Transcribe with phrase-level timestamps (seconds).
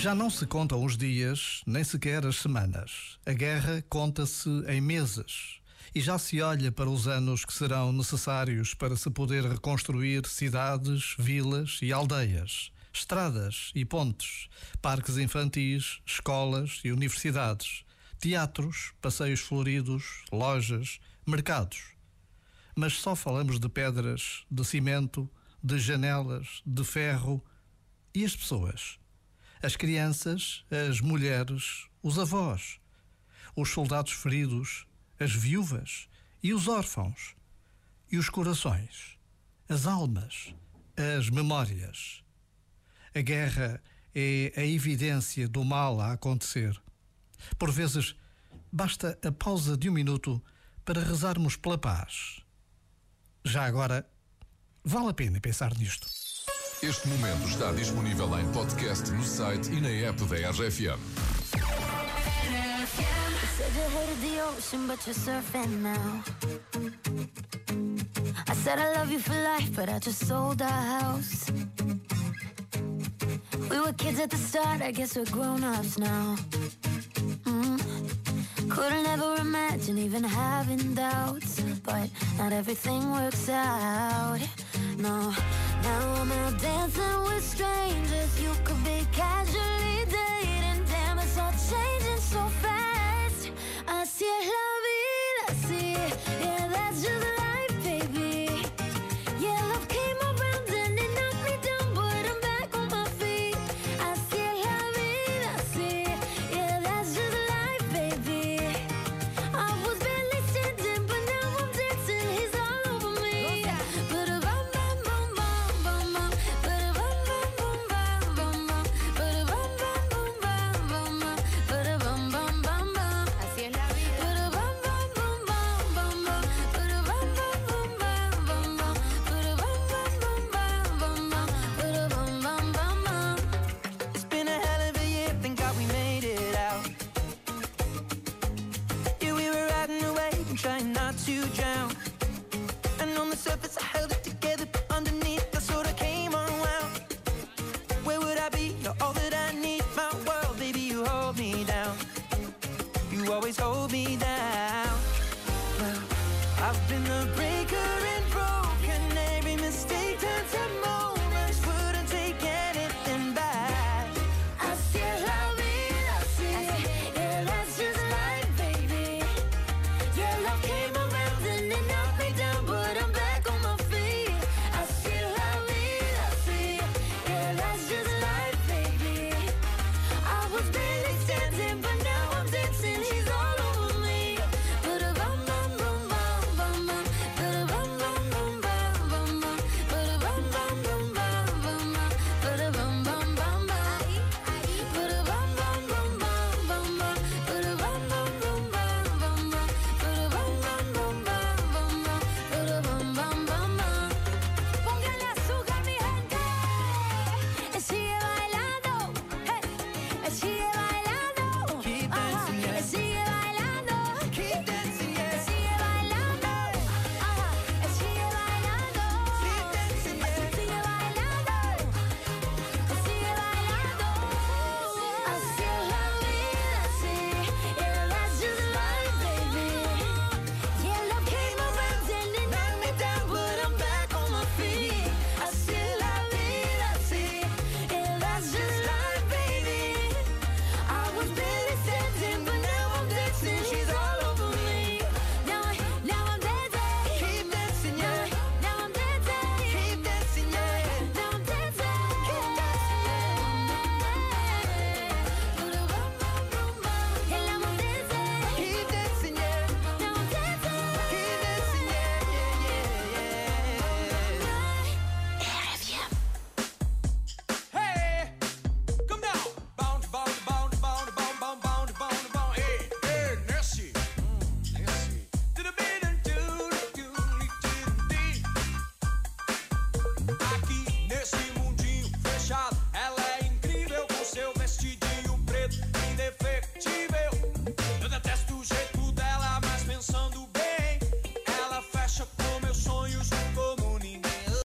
[0.00, 3.18] Já não se contam os dias, nem sequer as semanas.
[3.26, 5.60] A guerra conta-se em meses.
[5.94, 11.14] E já se olha para os anos que serão necessários para se poder reconstruir cidades,
[11.18, 14.48] vilas e aldeias, estradas e pontes,
[14.80, 17.84] parques infantis, escolas e universidades,
[18.18, 21.92] teatros, passeios floridos, lojas, mercados.
[22.74, 25.28] Mas só falamos de pedras, de cimento,
[25.62, 27.44] de janelas, de ferro
[28.14, 28.98] e as pessoas
[29.62, 32.80] as crianças, as mulheres, os avós,
[33.54, 34.86] os soldados feridos,
[35.18, 36.08] as viúvas
[36.42, 37.34] e os órfãos,
[38.10, 39.18] e os corações,
[39.68, 40.54] as almas,
[40.96, 42.24] as memórias.
[43.14, 43.82] A guerra
[44.14, 46.80] é a evidência do mal a acontecer.
[47.58, 48.16] Por vezes,
[48.72, 50.42] basta a pausa de um minuto
[50.84, 52.40] para rezarmos pela paz.
[53.44, 54.08] Já agora,
[54.84, 56.08] vale a pena pensar nisto.
[56.82, 60.98] Este momento está disponível em podcast no site e na app da RFM.
[63.56, 66.24] Said you hated the ocean, but you're surfing now.
[68.48, 71.52] I said I love you for life, but I just sold our house.
[73.68, 76.36] We were kids at the start, I guess we're grown ups now.
[77.44, 77.78] Mm.
[78.70, 84.40] Couldn't ever imagine even having doubts, but not everything works out.
[84.96, 85.34] No.
[85.82, 88.40] Now I'm out dancing with strangers.
[88.42, 88.52] You
[140.60, 141.90] trying not to drown.
[143.00, 147.00] And on the surface, I held it together, but underneath, I sort of came unwound.
[148.04, 148.76] Where would I be?
[148.82, 150.80] You're all that I need, my world, baby.
[150.80, 151.96] You hold me down.
[153.10, 154.98] You always hold me down.
[155.78, 156.02] Well,
[156.60, 157.59] I've been the bridge.